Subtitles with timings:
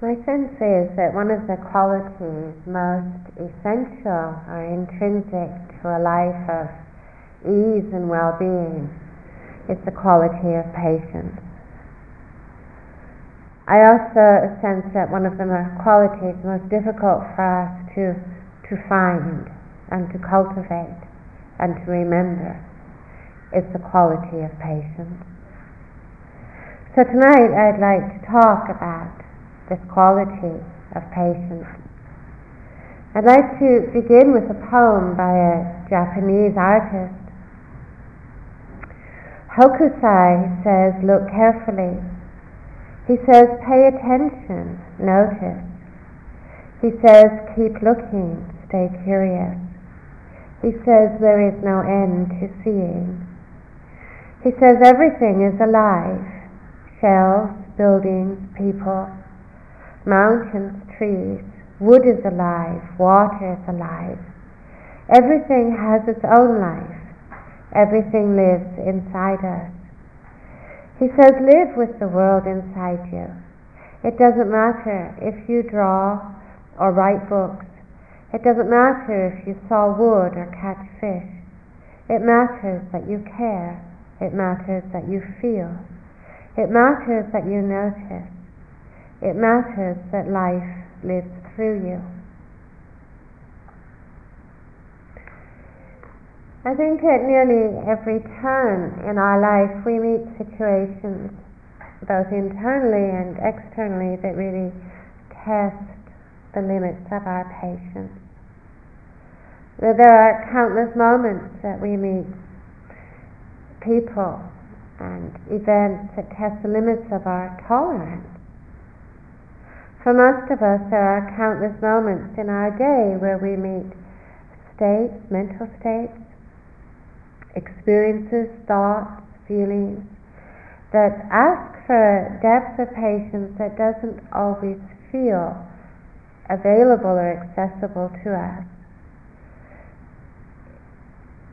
[0.00, 6.40] My sense is that one of the qualities most essential or intrinsic to a life
[6.48, 6.72] of
[7.44, 8.88] ease and well-being
[9.68, 11.36] is the quality of patience.
[13.68, 15.44] I also sense that one of the
[15.84, 18.16] qualities most difficult for us to,
[18.72, 19.52] to find
[19.92, 20.96] and to cultivate
[21.60, 22.56] and to remember
[23.52, 25.20] is the quality of patience.
[26.96, 29.28] So tonight I'd like to talk about
[29.70, 30.58] this quality
[30.98, 31.70] of patience.
[33.14, 37.14] I'd like to begin with a poem by a Japanese artist.
[39.54, 41.98] Hokusai says, look carefully.
[43.06, 45.62] He says, pay attention, notice.
[46.82, 49.58] He says, keep looking, stay curious.
[50.62, 53.26] He says, there is no end to seeing.
[54.42, 56.40] He says, everything is alive
[57.00, 59.08] shells, buildings, people,
[60.06, 61.40] mountains, trees,
[61.80, 64.18] wood is alive, water is alive.
[65.10, 66.96] Everything has its own life.
[67.74, 69.70] Everything lives inside us.
[70.98, 73.26] He says, live with the world inside you.
[74.02, 76.20] It doesn't matter if you draw
[76.78, 77.66] or write books.
[78.32, 81.28] It doesn't matter if you saw wood or catch fish.
[82.08, 83.82] It matters that you care.
[84.20, 85.74] It matters that you feel.
[86.56, 88.28] It matters that you notice.
[89.22, 90.64] It matters that life
[91.04, 92.00] lives through you.
[96.64, 101.32] I think at nearly every turn in our life we meet situations,
[102.06, 104.72] both internally and externally, that really
[105.44, 105.76] test
[106.54, 108.12] the limits of our patience.
[109.80, 112.28] There are countless moments that we meet
[113.80, 114.40] people
[115.00, 118.29] and events that test the limits of our tolerance.
[120.00, 123.92] For most of us, there are countless moments in our day where we meet
[124.72, 126.16] states, mental states,
[127.52, 130.00] experiences, thoughts, feelings
[130.96, 134.80] that ask for a depth of patience that doesn't always
[135.12, 135.52] feel
[136.48, 138.64] available or accessible to us.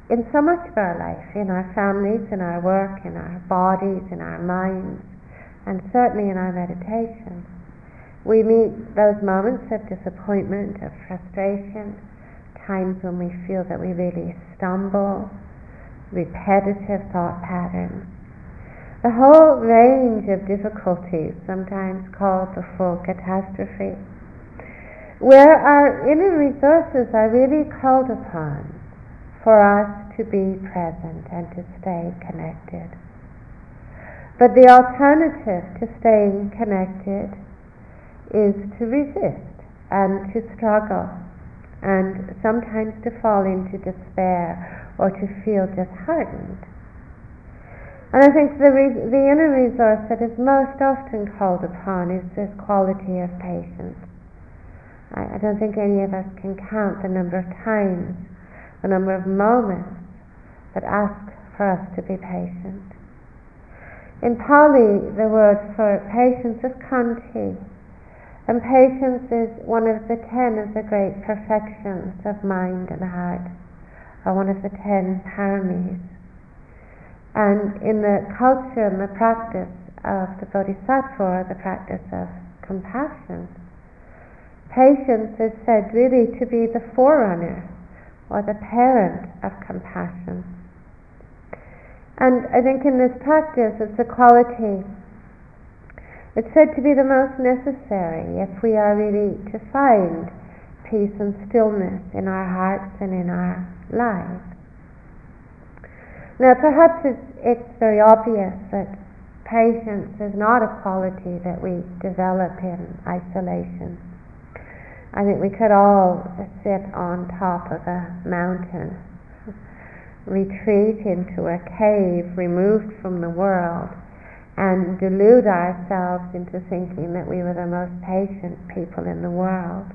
[0.07, 4.07] In so much of our life, in our families, in our work, in our bodies,
[4.07, 5.03] in our minds,
[5.67, 7.56] and certainly in our meditations
[8.27, 11.95] we meet those moments of disappointment, of frustration,
[12.67, 15.31] times when we feel that we really stumble,
[16.11, 18.03] repetitive thought patterns.
[19.07, 23.95] The whole range of difficulties, sometimes called the full catastrophe,
[25.23, 28.67] where our inner resources are really called upon
[29.47, 29.87] for us
[30.19, 32.91] to be present and to stay connected.
[34.37, 37.31] But the alternative to staying connected
[38.33, 39.55] is to resist
[39.91, 41.07] and to struggle
[41.81, 44.57] and sometimes to fall into despair
[44.97, 46.57] or to feel disheartened.
[48.13, 52.23] And I think the, re- the inner resource that is most often called upon is
[52.33, 53.99] this quality of patience.
[55.13, 58.15] I, I don't think any of us can count the number of times,
[58.81, 60.01] the number of moments
[60.73, 61.19] that ask
[61.55, 62.83] for us to be patient.
[64.23, 67.59] In Pali, the word for patience is khanti,
[68.47, 73.43] and patience is one of the ten of the great perfections of mind and heart,
[74.25, 75.99] or one of the ten paramis.
[77.35, 79.69] And in the culture and the practice
[80.07, 82.31] of the bodhisattva, the practice of
[82.63, 83.51] compassion,
[84.71, 87.67] patience is said really to be the forerunner
[88.29, 90.43] or the parent of compassion.
[92.17, 94.81] And I think in this practice, it's a quality
[96.37, 100.29] it's said to be the most necessary if we are really to find
[100.85, 104.45] peace and stillness in our hearts and in our lives.
[106.37, 108.85] Now, perhaps it's, it's very obvious that
[109.49, 113.97] patience is not a quality that we develop in isolation.
[115.17, 116.21] I think we could all
[116.61, 118.93] sit on top of a mountain,
[120.29, 123.89] retreat into a cave removed from the world,
[124.57, 129.85] and delude ourselves into thinking that we were the most patient people in the world.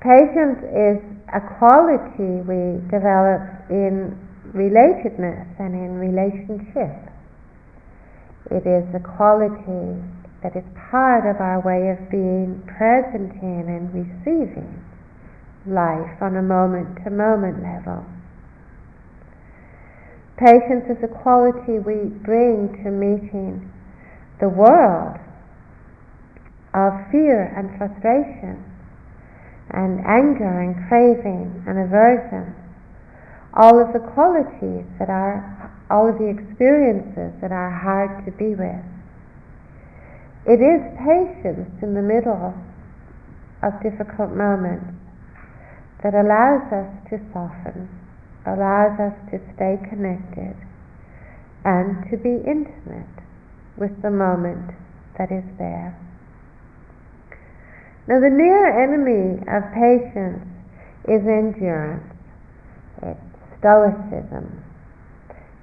[0.00, 0.98] Patience is
[1.36, 4.16] a quality we develop in
[4.56, 6.96] relatedness and in relationship.
[8.50, 10.00] It is a quality
[10.42, 14.72] that is part of our way of being present in and receiving
[15.66, 18.06] life on a moment to moment level.
[20.38, 23.72] Patience is a quality we bring to meeting
[24.40, 25.18] the world
[26.74, 28.62] of fear and frustration
[29.70, 32.54] and anger and craving and aversion,
[33.52, 35.42] all of the qualities that are,
[35.90, 38.84] all of the experiences that are hard to be with.
[40.46, 42.54] It is patience in the middle
[43.62, 44.94] of difficult moments
[46.04, 47.90] that allows us to soften,
[48.48, 50.56] allows us to stay connected,
[51.64, 53.20] and to be intimate
[53.76, 54.72] with the moment
[55.18, 55.92] that is there.
[58.08, 60.48] Now, the near enemy of patience
[61.04, 62.08] is endurance,
[63.02, 63.20] it's
[63.60, 64.64] stoicism,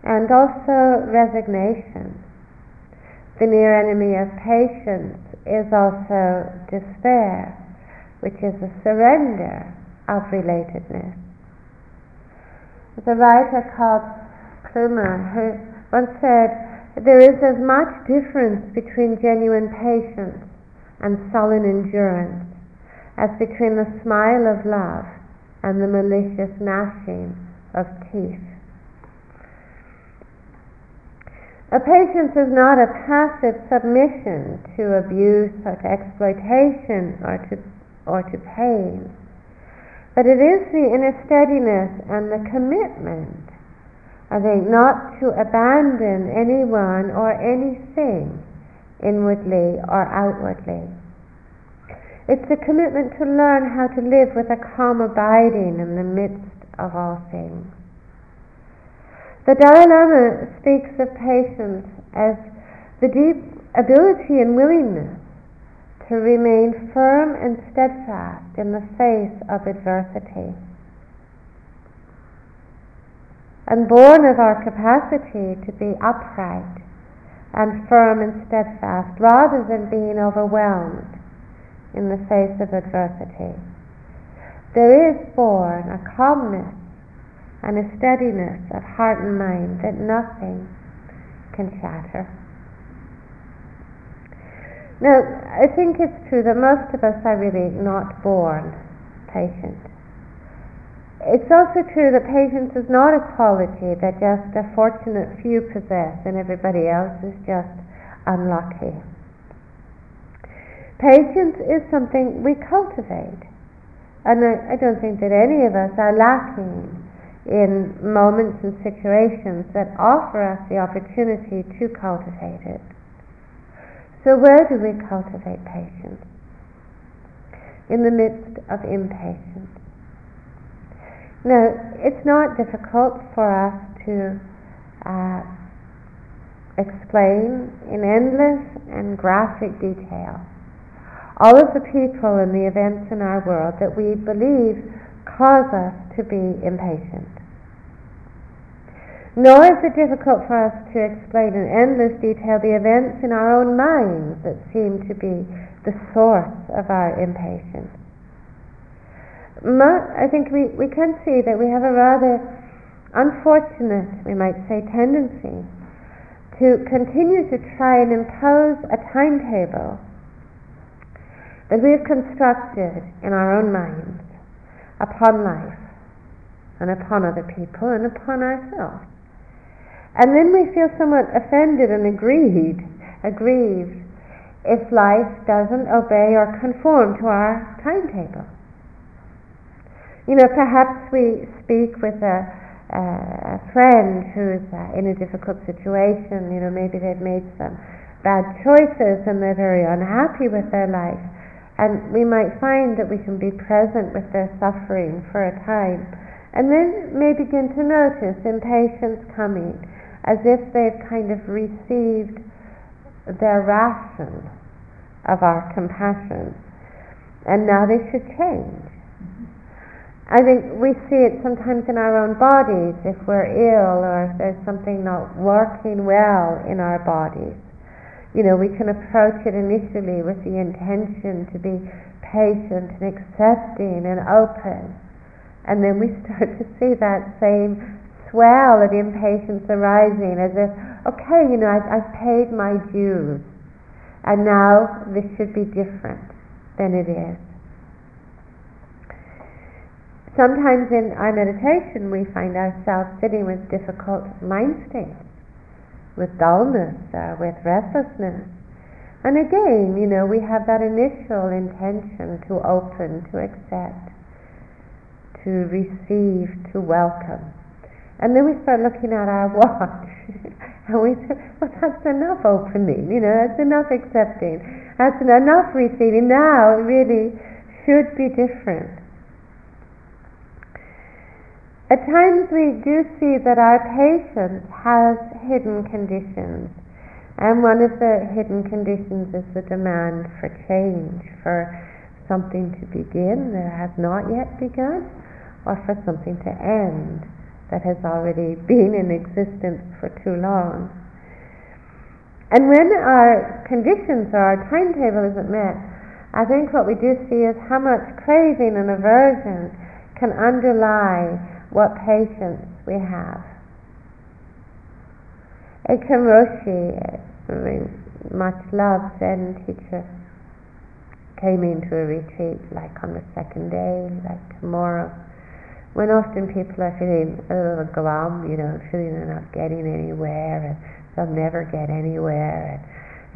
[0.04, 2.22] and also resignation.
[3.40, 7.58] The near enemy of patience is also despair,
[8.22, 9.74] which is a surrender
[10.08, 11.25] of relatedness.
[13.06, 14.02] A writer called
[14.72, 15.60] Plumer, who
[15.92, 20.42] once said, There is as much difference between genuine patience
[21.02, 22.50] and sullen endurance,
[23.18, 25.06] as between the smile of love
[25.62, 27.36] and the malicious gnashing
[27.76, 28.42] of teeth.
[31.72, 37.58] A patience is not a passive submission to abuse or to exploitation or to,
[38.06, 39.12] or to pain,
[40.16, 43.36] but it is the inner steadiness and the commitment,
[44.32, 48.40] I think, not to abandon anyone or anything
[49.04, 50.88] inwardly or outwardly.
[52.32, 56.64] It's a commitment to learn how to live with a calm abiding in the midst
[56.80, 57.68] of all things.
[59.46, 61.86] The Dalai Lama speaks of patience
[62.16, 62.34] as
[63.04, 63.44] the deep
[63.76, 65.20] ability and willingness
[66.10, 70.54] to remain firm and steadfast in the face of adversity.
[73.68, 76.86] And born of our capacity to be upright
[77.54, 81.18] and firm and steadfast rather than being overwhelmed
[81.96, 83.58] in the face of adversity.
[84.76, 86.76] There is born a calmness
[87.64, 90.70] and a steadiness of heart and mind that nothing
[91.56, 92.30] can shatter.
[95.06, 98.74] Now, I think it's true that most of us are really not born
[99.30, 99.78] patient.
[101.22, 106.18] It's also true that patience is not a quality that just a fortunate few possess
[106.26, 107.70] and everybody else is just
[108.26, 108.98] unlucky.
[110.98, 113.46] Patience is something we cultivate.
[114.26, 116.90] And I, I don't think that any of us are lacking
[117.46, 122.95] in moments and situations that offer us the opportunity to cultivate it.
[124.26, 126.20] So, where do we cultivate patience?
[127.94, 129.70] In the midst of impatience.
[131.46, 133.78] Now, it's not difficult for us
[134.10, 134.42] to
[135.06, 135.46] uh,
[136.82, 140.42] explain in endless and graphic detail
[141.38, 144.82] all of the people and the events in our world that we believe
[145.28, 147.45] cause us to be impatient.
[149.36, 153.60] Nor is it difficult for us to explain in endless detail the events in our
[153.60, 155.44] own minds that seem to be
[155.84, 157.92] the source of our impatience.
[159.60, 162.40] I think we, we can see that we have a rather
[163.12, 165.68] unfortunate, we might say, tendency
[166.60, 170.00] to continue to try and impose a timetable
[171.68, 174.24] that we have constructed in our own minds
[175.04, 175.80] upon life
[176.80, 179.04] and upon other people and upon ourselves.
[180.16, 182.84] And then we feel somewhat offended and aggrieved,
[183.24, 184.00] aggrieved
[184.64, 188.48] if life doesn't obey or conform to our timetable.
[190.28, 192.38] You know, perhaps we speak with a,
[192.90, 196.50] a friend who's uh, in a difficult situation.
[196.50, 197.78] You know, maybe they've made some
[198.26, 201.22] bad choices and they're very unhappy with their life.
[201.78, 206.08] And we might find that we can be present with their suffering for a time.
[206.56, 209.76] And then may begin to notice impatience coming,
[210.26, 212.42] as if they've kind of received
[213.40, 214.50] their ration
[215.30, 216.54] of our compassion.
[217.46, 218.86] And now they should change.
[220.26, 224.34] I think we see it sometimes in our own bodies if we're ill or if
[224.42, 227.54] there's something not working well in our bodies.
[228.34, 231.78] You know, we can approach it initially with the intention to be
[232.26, 234.98] patient and accepting and open.
[235.70, 237.78] And then we start to see that same
[238.36, 240.72] swell of impatience arising as if,
[241.08, 243.40] okay, you know, I've, I've paid my dues.
[244.28, 246.36] And now this should be different
[246.76, 247.40] than it is.
[250.36, 255.24] Sometimes in our meditation, we find ourselves sitting with difficult mind states,
[256.20, 258.44] with dullness, or with restlessness.
[259.24, 264.12] And again, you know, we have that initial intention to open, to accept,
[265.48, 267.55] to receive, to welcome.
[268.20, 270.08] And then we start looking at our watch
[270.88, 274.64] and we say, well, that's enough opening, you know, that's enough accepting,
[274.98, 276.32] that's enough receiving.
[276.32, 277.36] Now it really
[277.84, 279.04] should be different.
[281.92, 285.20] At times we do see that our patience has
[285.52, 286.72] hidden conditions
[287.38, 291.68] and one of the hidden conditions is the demand for change, for
[292.32, 295.12] something to begin that has not yet begun,
[295.68, 297.28] or for something to end
[297.72, 300.90] that has already been in existence for too long.
[302.52, 305.76] And when our conditions or our timetable isn't met,
[306.36, 309.72] I think what we do see is how much craving and aversion
[310.20, 311.40] can underlie
[311.72, 313.42] what patience we have.
[315.90, 316.98] Aitken Roshi,
[318.34, 320.04] much loved Zen teacher,
[321.40, 325.12] came into a retreat like on the second day, like tomorrow,
[325.96, 330.76] when often people are feeling a little glum, you know, feeling they're not getting anywhere
[330.76, 330.76] and
[331.16, 332.84] they'll never get anywhere and,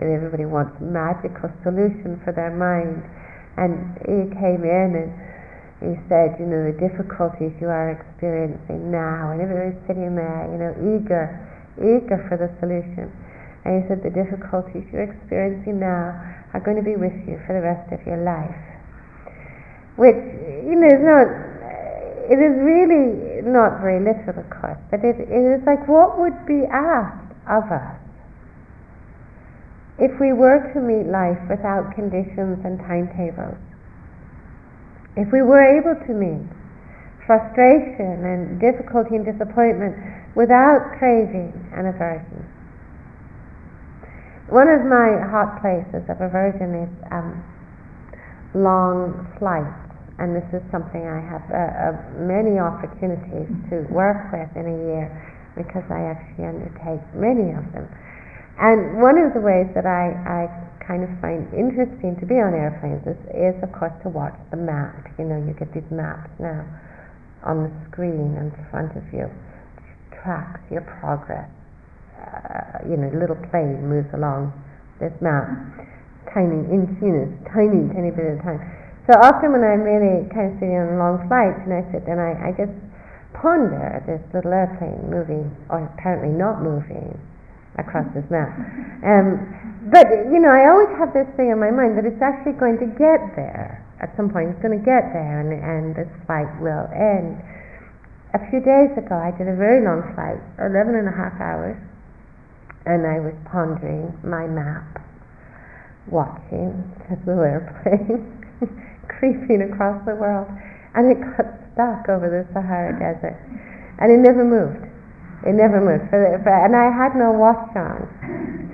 [0.03, 2.99] and everybody wants magical solution for their mind.
[3.55, 5.11] And he came in and
[5.79, 10.59] he said, you know, the difficulties you are experiencing now, and everybody's sitting there, you
[10.59, 11.39] know, eager
[11.79, 13.07] eager for the solution.
[13.63, 16.15] And he said, the difficulties you're experiencing now
[16.51, 18.55] are going to be with you for the rest of your life.
[19.99, 20.15] Which,
[20.63, 21.27] you know, is not,
[22.29, 26.45] it is really not very literal, of course, but it, it is like what would
[26.45, 27.97] be asked of us
[29.97, 33.59] if we were to meet life without conditions and timetables.
[35.17, 36.47] If we were able to meet
[37.25, 39.93] frustration and difficulty and disappointment
[40.35, 42.41] without craving and aversion.
[44.49, 47.43] One of my hot places of aversion is um,
[48.55, 49.88] long flights,
[50.19, 51.95] and this is something I have uh, uh,
[52.27, 55.07] many opportunities to work with in a year
[55.55, 57.87] because I actually undertake many of them.
[58.59, 60.41] And one of the ways that I, I
[60.83, 64.59] kind of find interesting to be on airplanes is, is, of course, to watch the
[64.59, 65.07] map.
[65.15, 66.67] You know, you get these maps now
[67.47, 69.31] on the screen in front of you
[70.23, 71.47] tracks your progress.
[72.19, 74.51] Uh, you know, little plane moves along
[74.99, 75.47] this map,
[76.35, 78.59] tiny units, tiny, tiny bit at a time.
[79.09, 82.21] So often when I'm really kind of sitting on long flights and I sit and
[82.21, 82.77] I, I just
[83.33, 87.17] ponder this little airplane moving, or apparently not moving,
[87.81, 88.53] across this map.
[89.01, 92.53] Um, but, you know, I always have this thing in my mind that it's actually
[92.53, 93.81] going to get there.
[93.97, 97.41] At some point it's going to get there and, and this flight will end
[98.33, 101.81] a few days ago, I did a very long flight, 11 and a half hours,
[102.85, 105.01] and I was pondering my map,
[106.05, 106.77] watching
[107.09, 108.38] this little airplane
[109.19, 110.47] creeping across the world,
[110.95, 111.45] and it got
[111.75, 113.37] stuck over the Sahara Desert,
[113.99, 114.87] and it never moved.
[115.45, 118.07] It never moved, for the, for, and I had no watch on.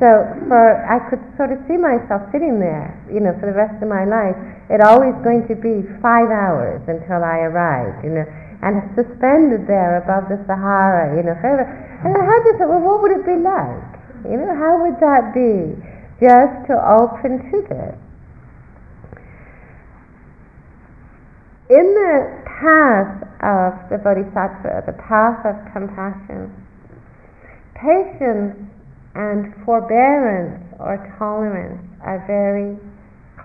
[0.02, 3.78] So for I could sort of see myself sitting there, you know, for the rest
[3.82, 4.36] of my life.
[4.70, 8.26] It always going to be five hours until I arrived, you know
[8.66, 11.70] and suspended there above the Sahara, you know, forever.
[12.02, 13.94] And I had to think, well, what would it be like?
[14.26, 15.78] You know, how would that be
[16.18, 17.94] just to open to this?
[21.68, 26.54] In the path of the Bodhisattva, the path of compassion,
[27.74, 28.70] patience
[29.16, 32.78] and forbearance or tolerance are very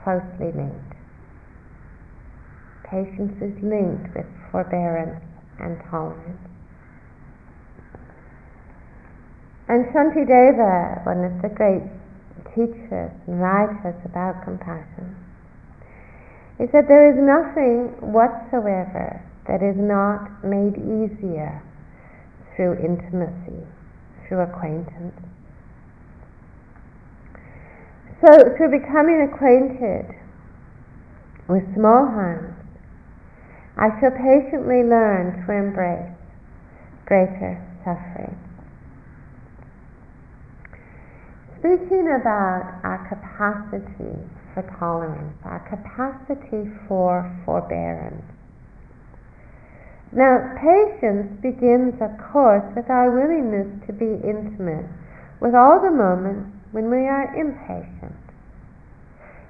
[0.05, 0.95] closely linked.
[2.85, 5.25] Patience is linked with forbearance
[5.59, 6.45] and tolerance.
[9.69, 11.89] And Shantideva, one of the great
[12.53, 15.17] teachers and writers about compassion,
[16.61, 21.65] he said there is nothing whatsoever that is not made easier
[22.55, 23.65] through intimacy,
[24.29, 25.17] through acquaintance.
[28.21, 30.05] So, through becoming acquainted
[31.49, 32.53] with small harms,
[33.79, 36.13] I shall patiently learn to embrace
[37.07, 38.37] greater suffering.
[41.57, 48.25] Speaking about our capacity for tolerance, our capacity for forbearance.
[50.13, 54.91] Now, patience begins, of course, with our willingness to be intimate
[55.41, 58.19] with all the moments when we are impatient.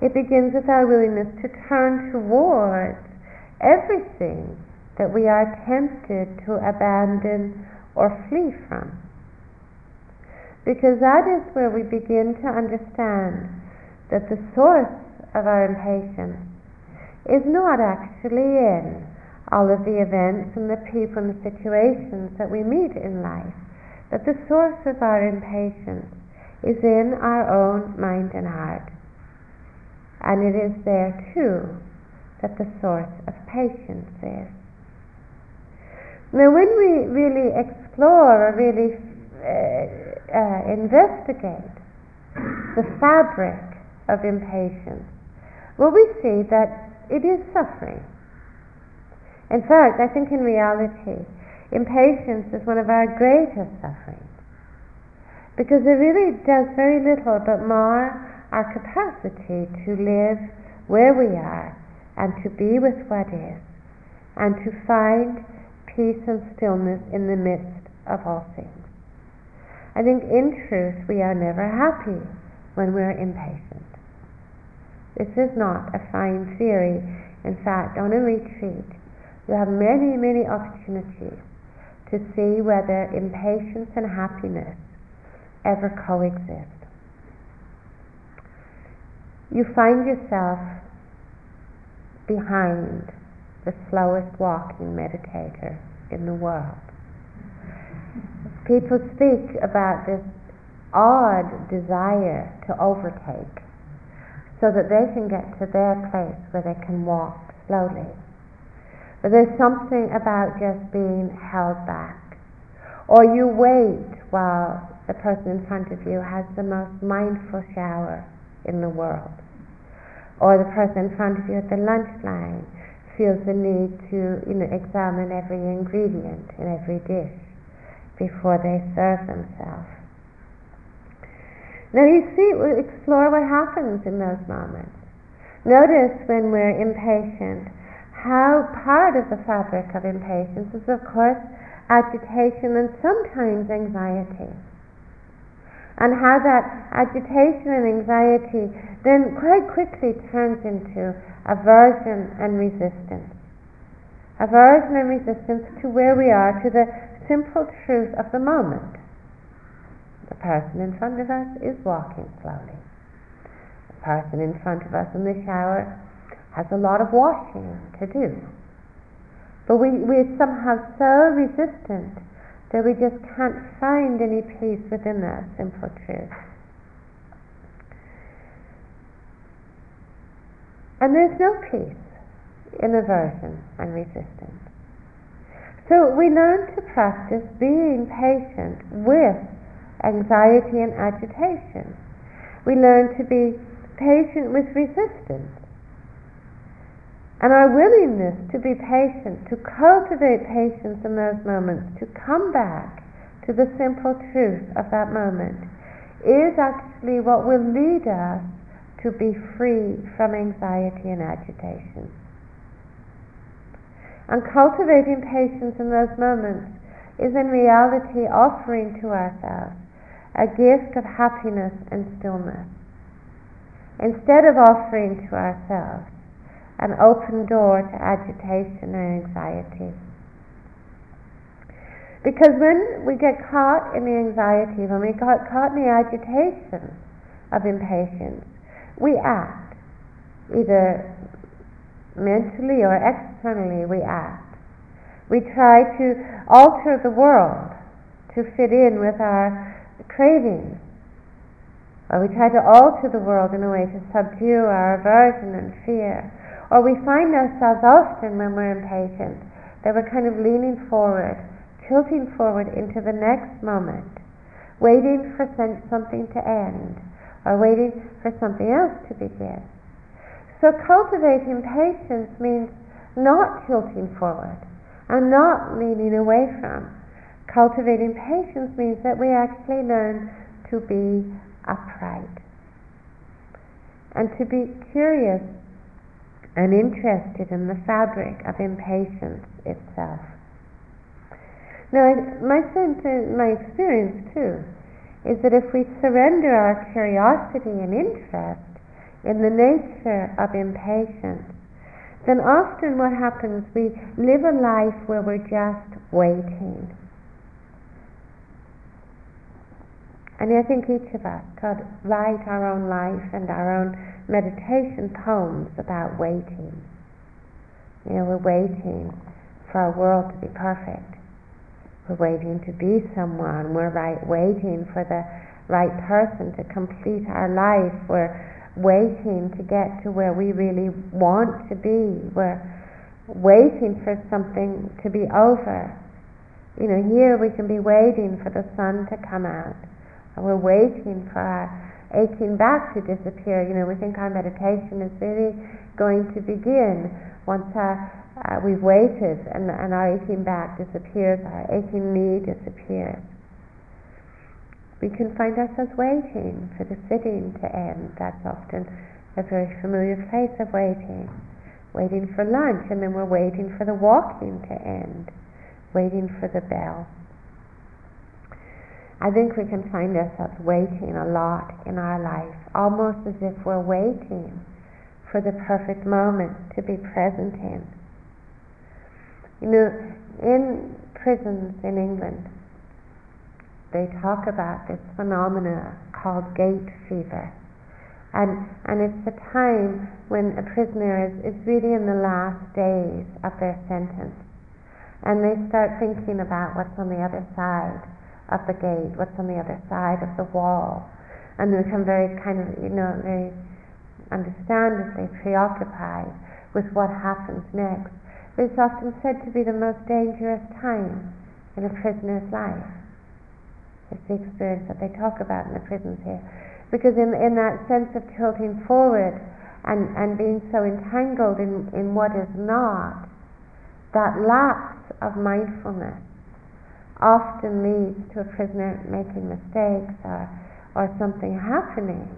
[0.00, 3.04] It begins with our willingness to turn towards
[3.60, 4.56] everything
[4.96, 8.96] that we are tempted to abandon or flee from.
[10.64, 13.48] Because that is where we begin to understand
[14.10, 14.90] that the source
[15.34, 16.42] of our impatience
[17.30, 19.06] is not actually in
[19.54, 23.54] all of the events and the people and the situations that we meet in life,
[24.10, 26.06] that the source of our impatience
[26.62, 28.90] is in our own mind and heart.
[30.22, 31.66] And it is there too
[32.42, 34.48] that the source of patience is.
[36.32, 38.94] Now, when we really explore or really
[39.40, 39.86] uh,
[40.30, 41.74] uh, investigate
[42.76, 43.69] the fabric
[44.10, 45.06] of impatience,
[45.78, 48.02] well, we see that it is suffering.
[49.50, 51.22] In fact, I think in reality,
[51.72, 54.30] impatience is one of our greatest sufferings
[55.56, 58.16] because it really does very little but mar
[58.50, 60.38] our capacity to live
[60.88, 61.76] where we are
[62.16, 63.60] and to be with what is
[64.36, 65.44] and to find
[65.86, 68.80] peace and stillness in the midst of all things.
[69.94, 72.18] I think in truth we are never happy
[72.74, 73.69] when we're impatient.
[75.20, 76.96] This is not a fine theory.
[77.44, 78.88] In fact, on a retreat,
[79.46, 81.36] you have many, many opportunities
[82.08, 84.78] to see whether impatience and happiness
[85.66, 86.72] ever coexist.
[89.52, 90.58] You find yourself
[92.26, 93.12] behind
[93.66, 95.76] the slowest walking meditator
[96.10, 96.80] in the world.
[98.64, 100.24] People speak about this
[100.94, 103.60] odd desire to overtake
[104.60, 108.06] so that they can get to their place where they can walk slowly.
[109.22, 112.38] But there's something about just being held back.
[113.08, 118.24] Or you wait while the person in front of you has the most mindful shower
[118.64, 119.32] in the world
[120.40, 122.64] or the person in front of you at the lunch line
[123.16, 127.36] feels the need to you know, examine every ingredient in every dish
[128.16, 129.99] before they serve themselves.
[131.92, 134.94] Now you see, we explore what happens in those moments.
[135.64, 137.68] Notice when we're impatient,
[138.14, 141.40] how part of the fabric of impatience is, of course,
[141.90, 144.54] agitation and sometimes anxiety
[146.00, 146.64] and how that
[146.96, 148.72] agitation and anxiety
[149.04, 151.12] then quite quickly turns into
[151.44, 153.28] aversion and resistance.
[154.40, 156.88] Aversion and resistance to where we are, to the
[157.28, 158.96] simple truth of the moment.
[160.30, 162.78] The person in front of us is walking slowly.
[163.90, 166.00] The person in front of us in the shower
[166.56, 168.38] has a lot of washing to do.
[169.66, 172.18] But we, we're somehow so resistant
[172.72, 176.30] that we just can't find any peace within that simple truth.
[181.00, 182.02] And there's no peace
[182.82, 184.62] in aversion and resistance.
[185.88, 189.38] So we learn to practice being patient with
[190.04, 191.96] anxiety and agitation.
[192.64, 193.56] We learn to be
[193.96, 195.52] patient with resistance.
[197.40, 203.00] And our willingness to be patient, to cultivate patience in those moments, to come back
[203.48, 205.56] to the simple truth of that moment,
[206.20, 208.44] is actually what will lead us
[209.00, 212.12] to be free from anxiety and agitation.
[214.28, 216.76] And cultivating patience in those moments
[217.18, 219.79] is in reality offering to ourselves
[220.40, 222.64] a gift of happiness and stillness.
[224.00, 226.08] Instead of offering to ourselves
[226.80, 229.92] an open door to agitation and anxiety.
[232.24, 236.96] Because when we get caught in the anxiety, when we get caught in the agitation
[237.52, 238.44] of impatience,
[238.96, 239.76] we act.
[240.48, 241.04] Either
[242.16, 244.56] mentally or externally, we act.
[245.28, 247.72] We try to alter the world
[248.34, 249.69] to fit in with our
[250.16, 250.78] cravings.
[252.10, 255.70] Or we try to alter the world in a way to subdue our aversion and
[255.86, 256.26] fear.
[256.70, 259.38] Or we find ourselves often when we're impatient
[259.82, 261.38] that we're kind of leaning forward,
[261.88, 264.10] tilting forward into the next moment,
[264.78, 265.46] waiting for
[265.88, 266.98] something to end,
[267.46, 269.62] or waiting for something else to begin.
[270.60, 272.68] So cultivating patience means
[273.16, 274.60] not tilting forward
[275.08, 276.99] and not leaning away from.
[277.52, 280.30] Cultivating patience means that we actually learn
[280.70, 281.26] to be
[281.66, 282.30] upright
[284.14, 285.42] and to be curious
[286.54, 290.22] and interested in the fabric of impatience itself.
[291.90, 293.02] Now, my sense,
[293.34, 294.62] my experience too,
[295.26, 298.62] is that if we surrender our curiosity and interest
[299.26, 301.50] in the nature of impatience,
[302.26, 306.86] then often what happens, we live a life where we're just waiting.
[310.40, 313.92] And I think each of us could write our own life and our own
[314.24, 316.72] meditation poems about waiting.
[318.08, 319.12] You know, we're waiting
[319.70, 321.20] for our world to be perfect.
[322.08, 323.76] We're waiting to be someone.
[323.76, 325.28] We're right, waiting for the
[325.68, 327.92] right person to complete our life.
[328.08, 328.32] We're
[328.80, 332.16] waiting to get to where we really want to be.
[332.32, 332.64] We're
[333.28, 335.92] waiting for something to be over.
[336.80, 339.76] You know, here we can be waiting for the sun to come out.
[340.40, 341.68] We're waiting for our
[342.16, 343.62] aching back to disappear.
[343.62, 345.54] You know, we think our meditation is really
[345.94, 347.12] going to begin
[347.46, 348.08] once our,
[348.40, 353.22] uh, we've waited and, and our aching back disappears, our aching knee disappears.
[355.00, 358.12] We can find ourselves waiting for the sitting to end.
[358.18, 358.84] That's often
[359.36, 361.28] a very familiar place of waiting.
[361.94, 365.32] Waiting for lunch, and then we're waiting for the walking to end,
[365.94, 367.08] waiting for the bell.
[369.20, 373.52] I think we can find ourselves waiting a lot in our life, almost as if
[373.68, 374.48] we're waiting
[375.30, 377.84] for the perfect moment to be present in.
[379.60, 379.88] You know,
[380.40, 382.48] in prisons in England,
[383.92, 387.52] they talk about this phenomena called gate fever.
[388.32, 393.28] And, and it's the time when a prisoner is, is really in the last days
[393.44, 394.38] of their sentence.
[395.28, 398.00] And they start thinking about what's on the other side
[398.50, 401.06] of the gate, what's on the other side of the wall.
[401.58, 403.54] And they become very kind of, you know, very
[404.30, 406.30] understandably preoccupied
[406.74, 408.14] with what happens next.
[408.58, 411.32] It's often said to be the most dangerous time
[411.76, 412.86] in a prisoner's life.
[414.10, 416.42] It's the experience that they talk about in the prisons here.
[416.90, 419.38] Because in, in that sense of tilting forward
[419.86, 423.30] and, and being so entangled in, in what is not,
[424.12, 426.18] that lapse of mindfulness
[427.22, 430.48] often leads to a prisoner making mistakes or,
[430.96, 432.28] or something happening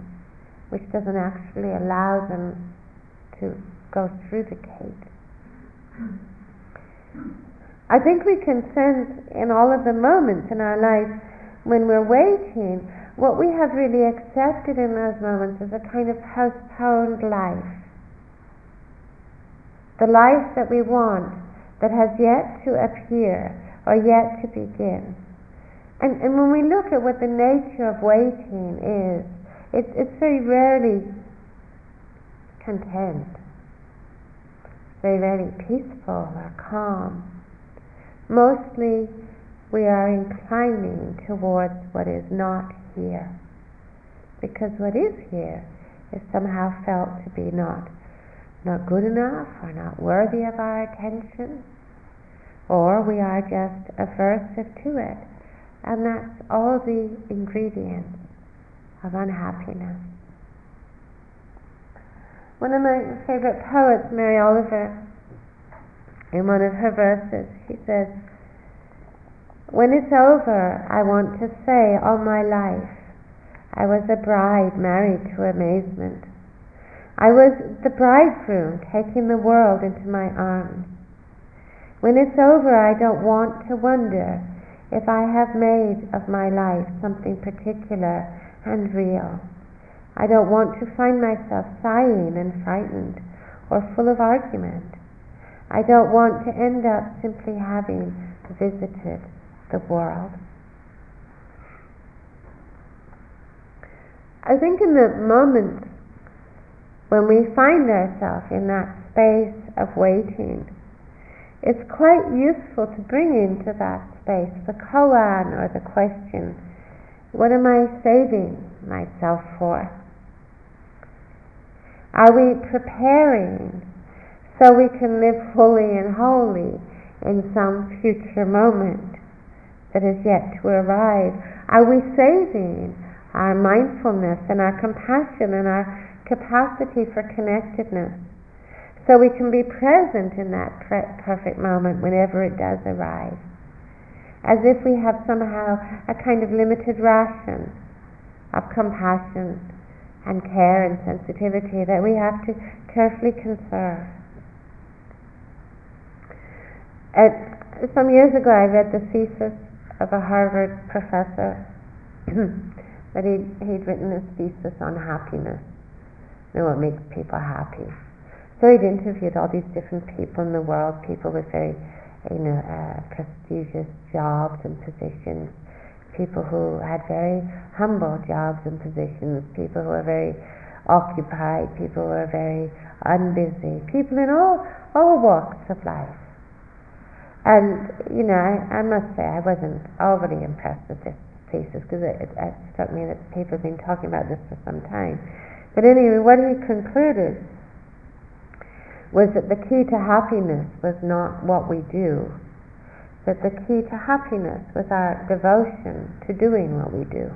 [0.72, 2.56] which doesn't actually allow them
[3.38, 3.52] to
[3.92, 5.04] go through the gate.
[7.92, 11.12] I think we can sense in all of the moments in our life
[11.68, 12.88] when we're waiting,
[13.20, 17.68] what we have really accepted in those moments is a kind of postponed life.
[20.00, 21.36] The life that we want
[21.84, 23.52] that has yet to appear
[23.86, 25.16] or yet to begin.
[26.00, 29.22] And, and when we look at what the nature of waiting is,
[29.72, 31.06] it's, it's very rarely
[32.64, 33.26] content,
[35.00, 37.22] very rarely peaceful or calm.
[38.28, 39.08] Mostly
[39.72, 43.30] we are inclining towards what is not here.
[44.40, 45.64] Because what is here
[46.12, 47.88] is somehow felt to be not,
[48.64, 51.62] not good enough or not worthy of our attention
[52.72, 55.20] or we are just aversive to it.
[55.84, 58.16] And that's all the ingredients
[59.04, 60.00] of unhappiness.
[62.64, 64.88] One of my favorite poets, Mary Oliver,
[66.32, 68.08] in one of her verses, she says,
[69.68, 72.88] When it's over, I want to say all my life,
[73.74, 76.24] I was a bride married to amazement.
[77.18, 77.52] I was
[77.84, 80.91] the bridegroom taking the world into my arms.
[82.02, 84.42] When it's over, I don't want to wonder
[84.90, 88.26] if I have made of my life something particular
[88.66, 89.38] and real.
[90.18, 93.22] I don't want to find myself sighing and frightened
[93.70, 94.98] or full of argument.
[95.70, 98.10] I don't want to end up simply having
[98.58, 99.22] visited
[99.70, 100.32] the world.
[104.42, 105.86] I think in the moment
[107.10, 110.66] when we find ourselves in that space of waiting,
[111.62, 116.54] it's quite useful to bring into that space the koan or the question
[117.32, 119.88] what am I saving myself for?
[122.12, 123.80] Are we preparing
[124.60, 126.76] so we can live fully and wholly
[127.24, 129.16] in some future moment
[129.94, 131.32] that is yet to arrive?
[131.72, 132.92] Are we saving
[133.32, 135.88] our mindfulness and our compassion and our
[136.28, 138.12] capacity for connectedness
[139.06, 140.70] so we can be present in that
[141.24, 143.38] perfect moment whenever it does arrive.
[144.44, 147.70] As if we have somehow a kind of limited ration
[148.54, 149.58] of compassion
[150.26, 152.54] and care and sensitivity that we have to
[152.94, 154.06] carefully conserve.
[157.14, 159.52] At, some years ago, I read the thesis
[160.00, 161.58] of a Harvard professor
[163.14, 165.60] that he'd, he'd written his thesis on happiness,
[166.54, 167.90] know, what makes people happy.
[168.62, 171.74] So he'd interviewed all these different people in the world, people with very,
[172.30, 175.50] you know, uh, prestigious jobs and positions,
[176.14, 177.42] people who had very
[177.74, 180.38] humble jobs and positions, people who were very
[180.86, 182.70] occupied, people who were very
[183.02, 184.62] unbusy, people in all,
[184.94, 186.14] all walks of life.
[187.42, 191.18] And, you know, I, I must say I wasn't overly impressed with this
[191.50, 194.54] thesis because it, it, it struck me that people have been talking about this for
[194.62, 195.18] some time.
[195.74, 197.42] But anyway, what he concluded
[199.12, 202.32] was that the key to happiness was not what we do,
[203.28, 207.28] that the key to happiness was our devotion to doing what we do.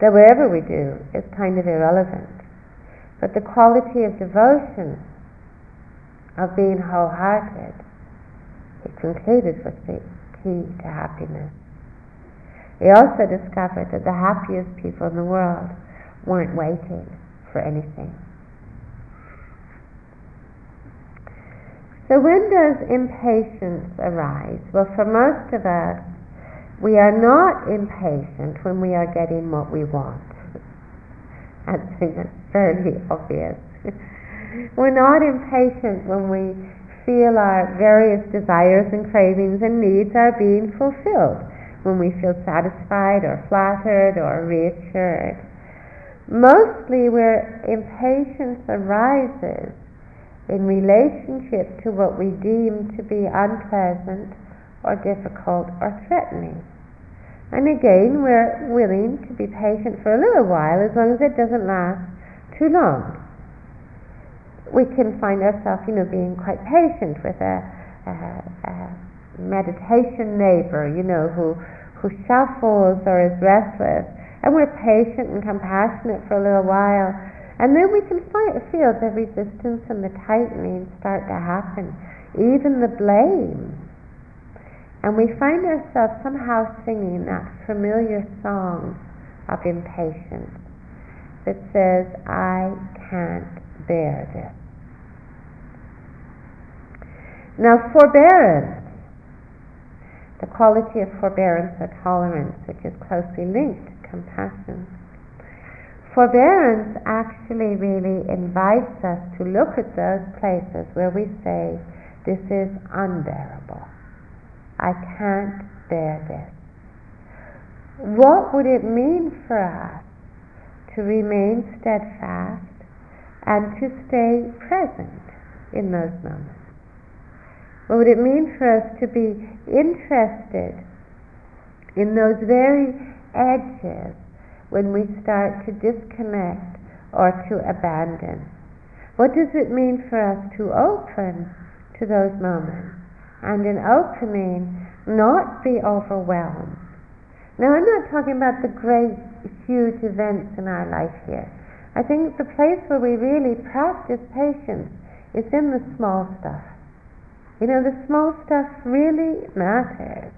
[0.00, 2.30] That whatever we do is kind of irrelevant,
[3.20, 4.94] but the quality of devotion,
[6.38, 7.74] of being wholehearted,
[8.84, 9.98] he concluded was the
[10.44, 11.50] key to happiness.
[12.78, 15.70] He also discovered that the happiest people in the world
[16.26, 17.08] weren't waiting
[17.50, 18.14] for anything.
[22.08, 24.62] So when does impatience arise?
[24.70, 25.98] Well, for most of us,
[26.78, 30.22] we are not impatient when we are getting what we want.
[31.66, 33.58] I think that's fairly obvious.
[34.78, 36.54] We're not impatient when we
[37.02, 41.42] feel our various desires and cravings and needs are being fulfilled,
[41.82, 45.42] when we feel satisfied or flattered or reassured.
[46.30, 49.74] Mostly where impatience arises
[50.48, 54.30] in relationship to what we deem to be unpleasant
[54.86, 56.62] or difficult or threatening.
[57.50, 61.34] And again, we're willing to be patient for a little while as long as it
[61.38, 62.02] doesn't last
[62.58, 63.22] too long.
[64.74, 67.62] We can find ourselves, you know, being quite patient with a,
[68.06, 68.14] a,
[68.66, 68.74] a
[69.38, 71.54] meditation neighbor, you know, who,
[72.02, 74.06] who shuffles or is restless.
[74.42, 77.14] And we're patient and compassionate for a little while
[77.58, 78.20] and then we can
[78.70, 81.88] feel the resistance and the tightening start to happen,
[82.36, 83.72] even the blame.
[85.02, 88.98] And we find ourselves somehow singing that familiar song
[89.48, 90.52] of impatience
[91.46, 92.74] that says, I
[93.08, 93.46] can't
[93.86, 94.52] bear this.
[97.56, 98.84] Now, forbearance,
[100.40, 104.84] the quality of forbearance or tolerance, which is closely linked to compassion,
[106.16, 111.76] Forbearance actually really invites us to look at those places where we say,
[112.24, 113.84] This is unbearable.
[114.80, 115.60] I can't
[115.92, 116.48] bear this.
[118.16, 120.00] What would it mean for us
[120.94, 122.64] to remain steadfast
[123.44, 125.20] and to stay present
[125.76, 126.64] in those moments?
[127.88, 129.36] What would it mean for us to be
[129.68, 130.80] interested
[131.94, 132.96] in those very
[133.36, 134.16] edges
[134.76, 136.76] when we start to disconnect
[137.16, 138.44] or to abandon?
[139.16, 141.48] What does it mean for us to open
[141.96, 143.00] to those moments
[143.40, 144.68] and in opening
[145.08, 146.76] not be overwhelmed?
[147.56, 149.16] Now, I'm not talking about the great,
[149.64, 151.48] huge events in our life here.
[151.96, 154.92] I think the place where we really practice patience
[155.32, 156.60] is in the small stuff.
[157.64, 160.36] You know, the small stuff really matters.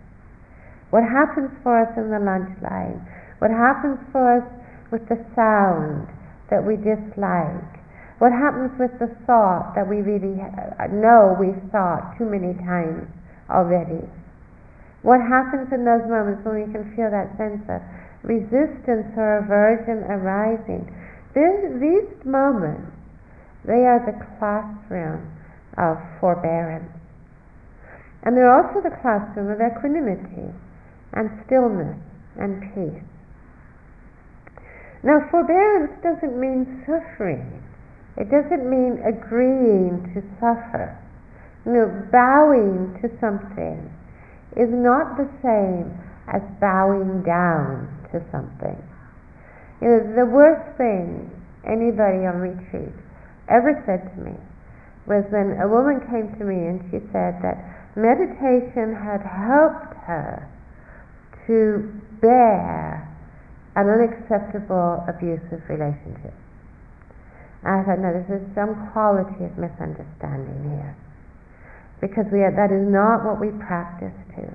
[0.95, 3.03] What happens for us in the lunch line?
[3.39, 4.47] What happens for us
[4.91, 6.09] with the sound
[6.51, 7.79] that we dislike?
[8.19, 10.43] What happens with the thought that we really
[10.91, 13.07] know we've thought too many times
[13.49, 14.03] already?
[15.03, 17.79] What happens in those moments when we can feel that sense of
[18.27, 20.91] resistance or aversion arising?
[21.33, 22.91] These moments,
[23.65, 25.31] they are the classroom
[25.79, 26.91] of forbearance.
[28.25, 30.51] And they're also the classroom of equanimity
[31.15, 31.97] and stillness
[32.35, 33.08] and peace.
[35.03, 37.63] Now, forbearance doesn't mean suffering.
[38.17, 40.99] It doesn't mean agreeing to suffer.
[41.65, 43.95] You know, bowing to something
[44.57, 45.95] is not the same
[46.27, 48.77] as bowing down to something.
[49.81, 51.31] You know, the worst thing
[51.65, 52.95] anybody on retreat
[53.49, 54.35] ever said to me
[55.07, 57.57] was when a woman came to me and she said that
[57.97, 60.49] meditation had helped her
[61.47, 61.87] to
[62.21, 63.09] bear
[63.79, 66.35] an unacceptable abusive relationship.
[67.63, 70.99] I thought, no, this is some quality of misunderstanding here.
[72.03, 74.51] Because we are, that is not what we practice to.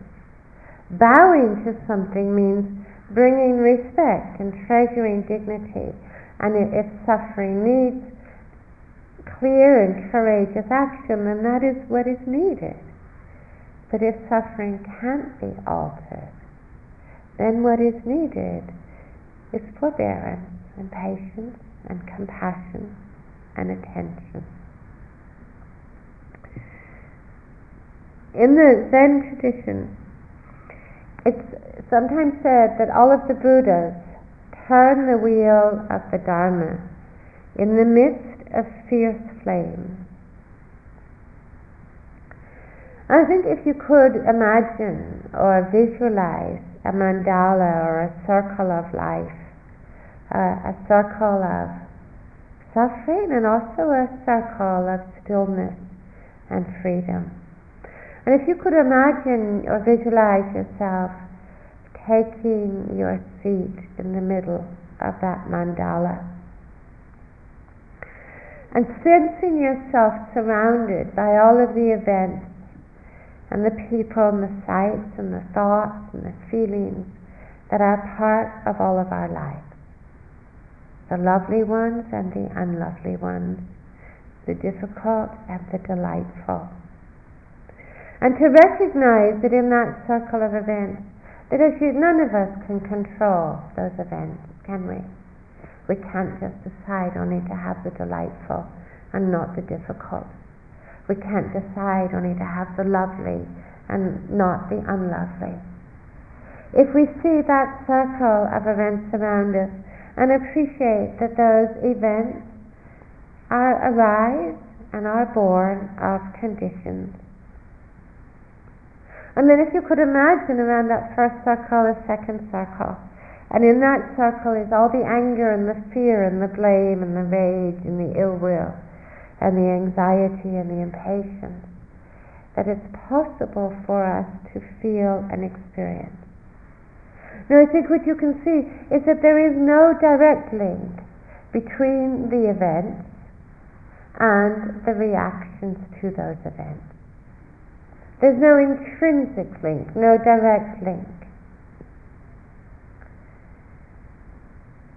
[0.99, 2.67] Bowing to something means
[3.15, 5.95] bringing respect and treasuring dignity.
[6.39, 8.03] And if suffering needs
[9.39, 12.79] clear and courageous action, then that is what is needed.
[13.91, 16.31] But if suffering can't be altered,
[17.38, 18.63] then what is needed
[19.54, 21.58] is forbearance and patience
[21.89, 22.96] and compassion
[23.56, 24.44] and attention.
[28.34, 29.96] In the Zen tradition,
[31.26, 33.96] It's sometimes said that all of the Buddhas
[34.68, 36.80] turn the wheel of the Dharma
[37.56, 40.06] in the midst of fierce flame.
[43.10, 49.42] I think if you could imagine or visualize a mandala or a circle of life,
[50.34, 51.69] uh, a circle of
[52.74, 55.78] suffering and also a circle of stillness
[56.50, 57.30] and freedom.
[58.26, 61.12] And if you could imagine or visualize yourself
[62.08, 64.65] taking your seat in the middle
[65.00, 66.34] of that mandala
[68.74, 72.46] and sensing yourself surrounded by all of the events
[73.52, 77.06] and the people and the sights and the thoughts and the feelings
[77.69, 79.72] that are part of all of our lives.
[81.10, 83.60] The lovely ones and the unlovely ones,
[84.48, 86.70] the difficult and the delightful.
[88.24, 91.04] And to recognize that in that circle of events,
[91.52, 95.04] that actually none of us can control those events, can we?
[95.92, 98.63] We can't just decide only to have the delightful
[99.12, 100.26] and not the difficult.
[101.12, 103.44] We can't decide only to have the lovely
[103.92, 105.60] and not the unlovely.
[106.74, 109.70] If we see that circle of events around us
[110.17, 112.45] and appreciate that those events
[113.49, 114.58] are arise
[114.93, 117.10] and are born of conditions.
[119.36, 122.93] And then if you could imagine around that first circle a second circle,
[123.49, 127.17] and in that circle is all the anger and the fear and the blame and
[127.17, 128.73] the rage and the ill will
[129.41, 131.65] and the anxiety and the impatience,
[132.56, 136.22] that it's possible for us to feel and experience.
[137.49, 138.63] Now, I think what you can see
[138.95, 141.03] is that there is no direct link
[141.51, 143.03] between the events
[144.19, 146.88] and the reactions to those events.
[148.21, 151.08] There's no intrinsic link, no direct link.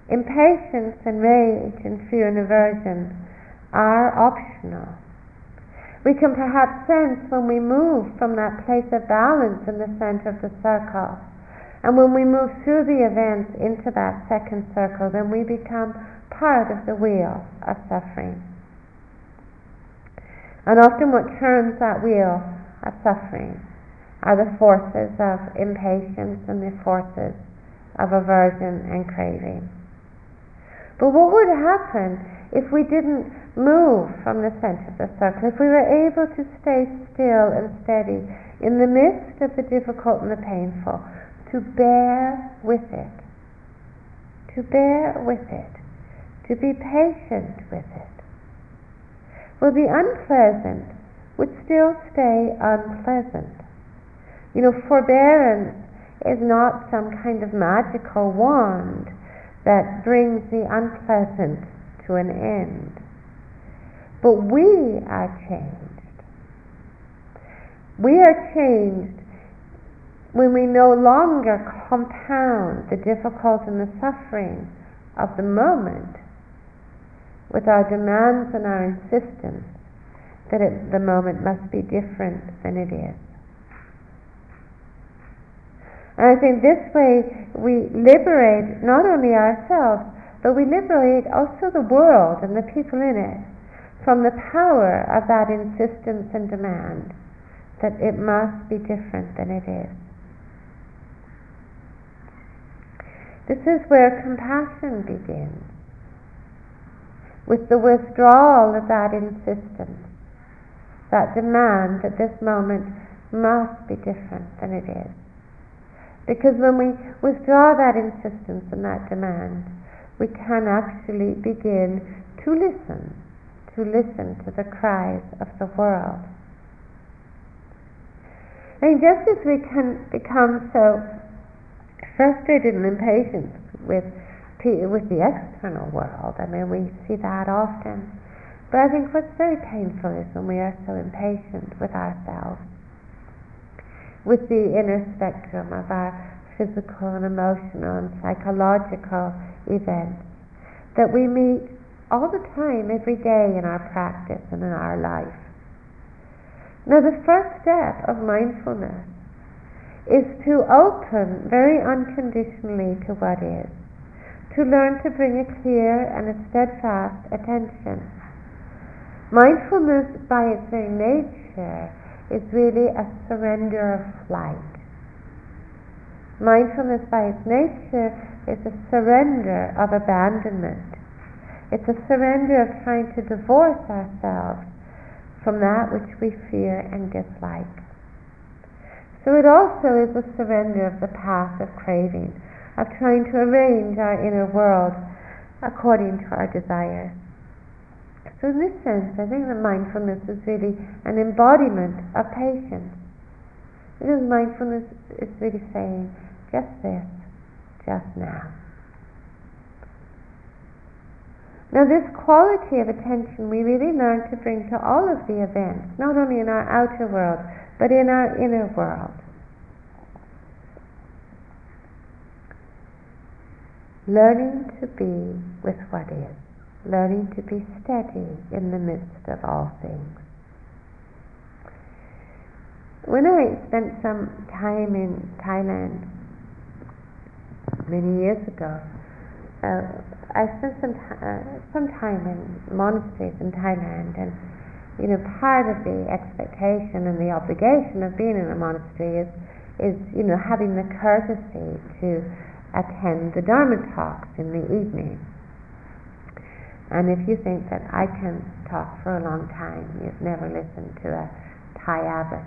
[0.08, 3.10] Impatience and rage and fear and aversion
[3.72, 4.86] are optional.
[6.04, 10.30] We can perhaps sense when we move from that place of balance in the center
[10.30, 11.18] of the circle.
[11.86, 15.94] And when we move through the events into that second circle, then we become
[16.34, 18.42] part of the wheel of suffering.
[20.66, 22.42] And often what turns that wheel
[22.82, 23.62] of suffering
[24.26, 27.38] are the forces of impatience and the forces
[28.02, 29.70] of aversion and craving.
[30.98, 32.18] But what would happen
[32.50, 36.42] if we didn't move from the center of the circle, if we were able to
[36.66, 38.26] stay still and steady
[38.58, 40.98] in the midst of the difficult and the painful,
[41.52, 45.72] to bear with it, to bear with it,
[46.48, 48.16] to be patient with it,
[49.60, 50.84] well, the unpleasant
[51.38, 53.56] would still stay unpleasant.
[54.54, 55.76] You know, forbearance
[56.26, 59.08] is not some kind of magical wand
[59.64, 61.60] that brings the unpleasant
[62.06, 62.92] to an end.
[64.22, 66.22] But we are changed.
[67.98, 69.25] We are changed
[70.36, 71.56] when we no longer
[71.88, 74.68] compound the difficult and the suffering
[75.16, 76.12] of the moment
[77.48, 79.64] with our demands and our insistence
[80.52, 83.16] that it, the moment must be different than it is.
[86.20, 90.04] And I think this way we liberate not only ourselves,
[90.44, 93.40] but we liberate also the world and the people in it
[94.04, 97.16] from the power of that insistence and demand
[97.80, 100.05] that it must be different than it is.
[103.48, 105.62] This is where compassion begins,
[107.46, 110.02] with the withdrawal of that insistence,
[111.10, 112.90] that demand that this moment
[113.30, 115.12] must be different than it is.
[116.26, 116.90] Because when we
[117.22, 119.64] withdraw that insistence and that demand,
[120.18, 122.02] we can actually begin
[122.42, 123.14] to listen
[123.76, 126.18] to listen to the cries of the world.
[128.80, 131.04] And just as we can become so
[132.16, 133.52] frustrated and impatient
[133.86, 134.04] with
[134.66, 138.02] with the external world, I mean, we see that often.
[138.74, 142.58] But I think what's very painful is when we are so impatient with ourselves,
[144.26, 146.10] with the inner spectrum of our
[146.58, 149.30] physical and emotional and psychological
[149.70, 150.18] events,
[150.98, 151.62] that we meet
[152.10, 155.38] all the time, every day in our practice and in our life.
[156.90, 159.06] Now, the first step of mindfulness
[160.06, 163.70] is to open very unconditionally to what is,
[164.54, 167.98] to learn to bring a clear and a steadfast attention.
[169.34, 171.90] Mindfulness, by its very nature,
[172.30, 174.70] is really a surrender of flight.
[176.38, 178.14] Mindfulness by its nature
[178.46, 180.86] is a surrender of abandonment.
[181.72, 184.62] It's a surrender of trying to divorce ourselves
[185.42, 187.85] from that which we fear and dislike.
[189.26, 192.30] So it also is a surrender of the path of craving,
[192.78, 194.94] of trying to arrange our inner world
[195.66, 197.10] according to our desire.
[198.38, 202.94] So in this sense, I think that mindfulness is really an embodiment of patience.
[203.98, 204.86] Because mindfulness
[205.18, 206.06] is really saying,
[206.54, 207.02] just this,
[207.82, 208.46] just now.
[211.74, 215.98] Now, this quality of attention we really learn to bring to all of the events,
[215.98, 217.42] not only in our outer world,
[217.78, 219.12] but in our inner world.
[224.08, 225.34] Learning to be
[225.66, 226.36] with what is,
[226.86, 230.18] learning to be steady in the midst of all things.
[233.04, 236.06] When I spent some time in Thailand
[237.88, 238.80] many years ago,
[239.62, 240.02] uh,
[240.34, 244.30] I spent some, t- uh, some time in monasteries in Thailand, and
[244.98, 249.30] you know, part of the expectation and the obligation of being in a monastery is,
[249.80, 252.24] is you know, having the courtesy to
[252.72, 255.20] attend the Dharma talks in the evening.
[256.90, 258.40] And if you think that I can
[258.70, 261.26] talk for a long time, you've never listened to a
[261.82, 262.46] Thai abbot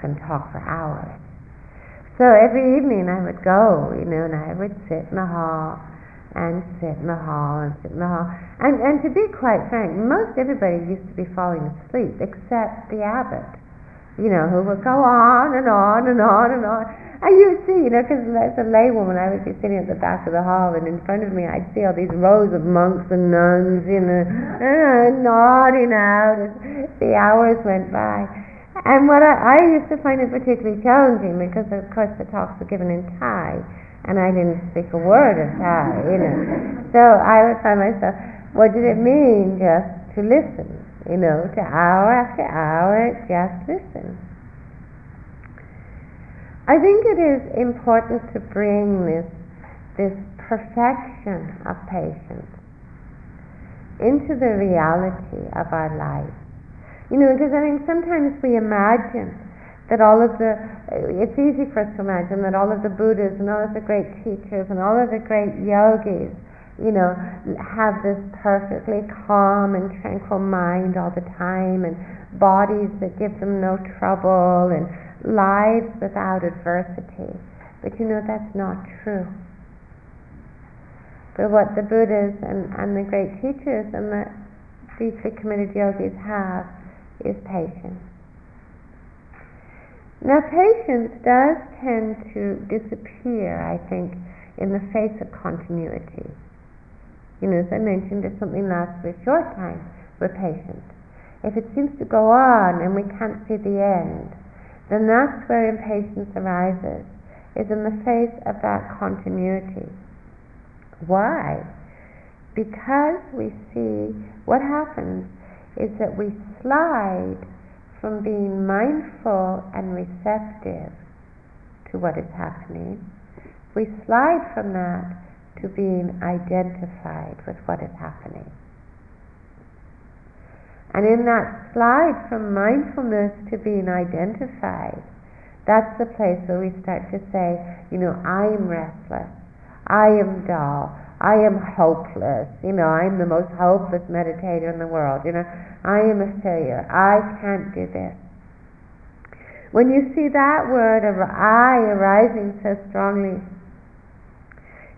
[0.00, 1.18] can talk for hours.
[2.18, 5.78] So every evening I would go, you know, and I would sit in the hall
[6.38, 8.30] and sit in the hall and sit in the hall.
[8.62, 13.02] And, and to be quite frank, most everybody used to be falling asleep except the
[13.02, 13.46] abbot,
[14.14, 16.86] you know, who would go on and on and on and on.
[17.18, 19.90] And you would see, you know, because as a laywoman, I would be sitting at
[19.90, 22.54] the back of the hall, and in front of me, I'd see all these rows
[22.54, 26.54] of monks and nuns, you know, uh, nodding out as
[27.02, 28.22] the hours went by.
[28.86, 32.54] And what I, I used to find it particularly challenging because, of course, the talks
[32.62, 33.58] were given in Thai
[34.04, 36.36] and I didn't speak a word of Thai, you know.
[36.92, 38.14] So I would find myself,
[38.54, 40.68] what did it mean just to listen,
[41.08, 44.16] you know, to hour after hour, just listen.
[46.68, 49.24] I think it is important to bring this,
[49.96, 52.48] this perfection of patience
[54.00, 56.34] into the reality of our life.
[57.10, 59.32] You know, because I mean, sometimes we imagine
[59.88, 60.52] that all of the,
[61.16, 63.80] it's easy for us to imagine that all of the Buddhas and all of the
[63.80, 66.28] great teachers and all of the great yogis,
[66.76, 67.16] you know,
[67.56, 71.96] have this perfectly calm and tranquil mind all the time and
[72.36, 74.84] bodies that give them no trouble and
[75.24, 77.32] lives without adversity.
[77.80, 79.24] But you know, that's not true.
[81.32, 84.28] But what the Buddhas and, and the great teachers and the
[85.00, 86.68] deeply committed yogis have
[87.24, 88.07] is patience
[90.20, 94.18] now, patience does tend to disappear, I think,
[94.58, 96.26] in the face of continuity.
[97.38, 99.78] You know, as I mentioned, if something lasts for a short time,
[100.18, 100.82] we're patient.
[101.46, 104.34] If it seems to go on and we can't see the end,
[104.90, 107.06] then that's where impatience arises,
[107.54, 109.86] is in the face of that continuity.
[111.06, 111.62] Why?
[112.58, 114.18] Because we see
[114.50, 115.30] what happens
[115.78, 117.38] is that we slide
[118.00, 120.92] from being mindful and receptive
[121.90, 123.02] to what is happening,
[123.74, 125.18] we slide from that
[125.62, 128.46] to being identified with what is happening.
[130.94, 135.02] And in that slide from mindfulness to being identified,
[135.66, 137.60] that's the place where we start to say,
[137.92, 139.28] you know, I am restless,
[139.86, 142.46] I am dull, I am hopeless.
[142.62, 145.26] You know, I'm the most hopeless meditator in the world.
[145.26, 145.46] You know,
[145.82, 146.86] I am a failure.
[146.86, 148.14] I can't do this.
[149.74, 153.42] When you see that word of I arising so strongly,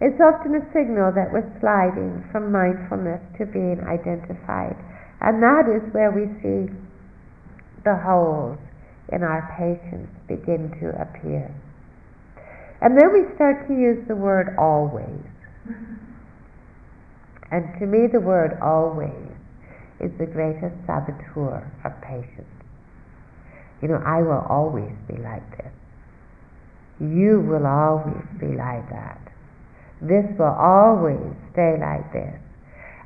[0.00, 4.76] it's often a signal that we're sliding from mindfulness to being identified.
[5.20, 6.72] And that is where we see
[7.84, 8.56] the holes
[9.12, 11.52] in our patience begin to appear.
[12.80, 15.20] And then we start to use the word always.
[17.50, 19.34] And to me, the word always
[19.98, 22.48] is the greatest saboteur of patience.
[23.82, 25.72] You know, I will always be like this.
[27.00, 29.18] You will always be like that.
[30.00, 32.38] This will always stay like this.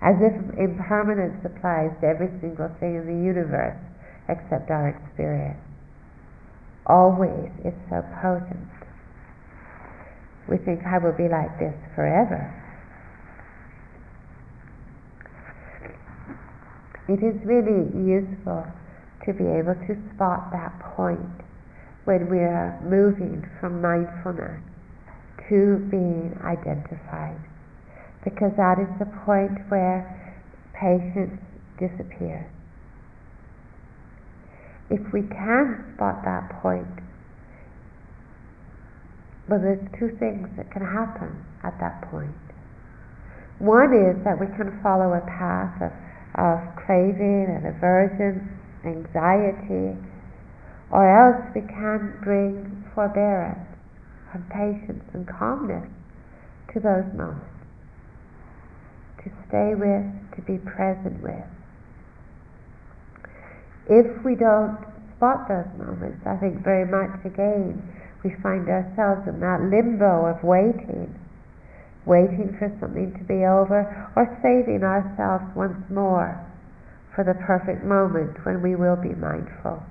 [0.02, 3.78] As if impermanence applies to every single thing in the universe
[4.28, 5.62] except our experience.
[6.86, 8.68] Always is so potent.
[10.48, 12.63] We think I will be like this forever.
[17.08, 18.64] It is really useful
[19.26, 21.44] to be able to spot that point
[22.04, 24.60] when we are moving from mindfulness
[25.48, 27.40] to being identified.
[28.24, 30.04] Because that is the point where
[30.72, 31.40] patience
[31.78, 32.48] disappears.
[34.90, 37.04] If we can spot that point,
[39.48, 42.32] well, there's two things that can happen at that point.
[43.58, 45.92] One is that we can follow a path of,
[46.34, 49.96] of craving and aversion, anxiety,
[50.90, 53.68] or else we can bring forbearance
[54.32, 55.88] and patience and calmness
[56.72, 57.46] to those moments.
[59.24, 60.06] To stay with,
[60.36, 61.48] to be present with.
[63.88, 64.76] If we don't
[65.16, 67.80] spot those moments, I think very much again
[68.24, 71.12] we find ourselves in that limbo of waiting,
[72.06, 76.36] waiting for something to be over, or saving ourselves once more
[77.14, 79.82] for the perfect moment when we will be mindful.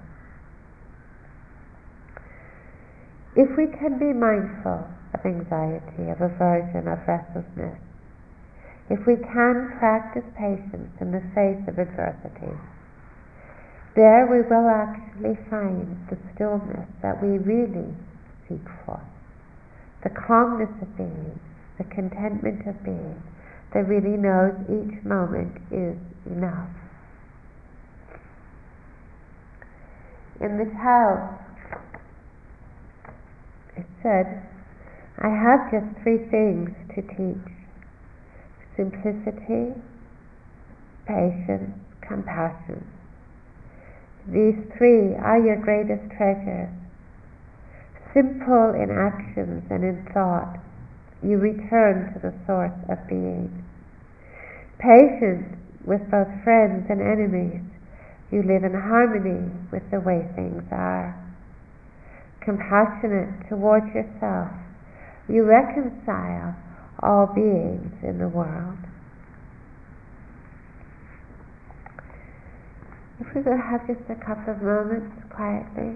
[3.36, 7.80] If we can be mindful of anxiety, of aversion, of restlessness,
[8.89, 12.53] if we can practice patience in the face of adversity,
[13.95, 17.93] there we will actually find the stillness that we really
[18.49, 19.01] seek for.
[20.03, 21.39] The calmness of being,
[21.84, 23.22] the contentment of being,
[23.74, 26.70] that really knows each moment is enough.
[30.42, 31.40] In the Tao,
[33.78, 34.44] it said,
[35.20, 37.48] I have just three things to teach
[38.76, 39.74] simplicity,
[41.08, 42.86] patience, compassion.
[44.28, 46.70] These three are your greatest treasures
[48.14, 50.58] simple in actions and in thought,
[51.24, 53.64] you return to the source of being.
[54.78, 55.56] Patient
[55.86, 57.64] with both friends and enemies,
[58.32, 61.16] you live in harmony with the way things are.
[62.44, 64.52] Compassionate towards yourself,
[65.30, 66.56] you reconcile
[67.02, 68.78] all beings in the world.
[73.20, 75.96] If we could have just a couple of moments quietly.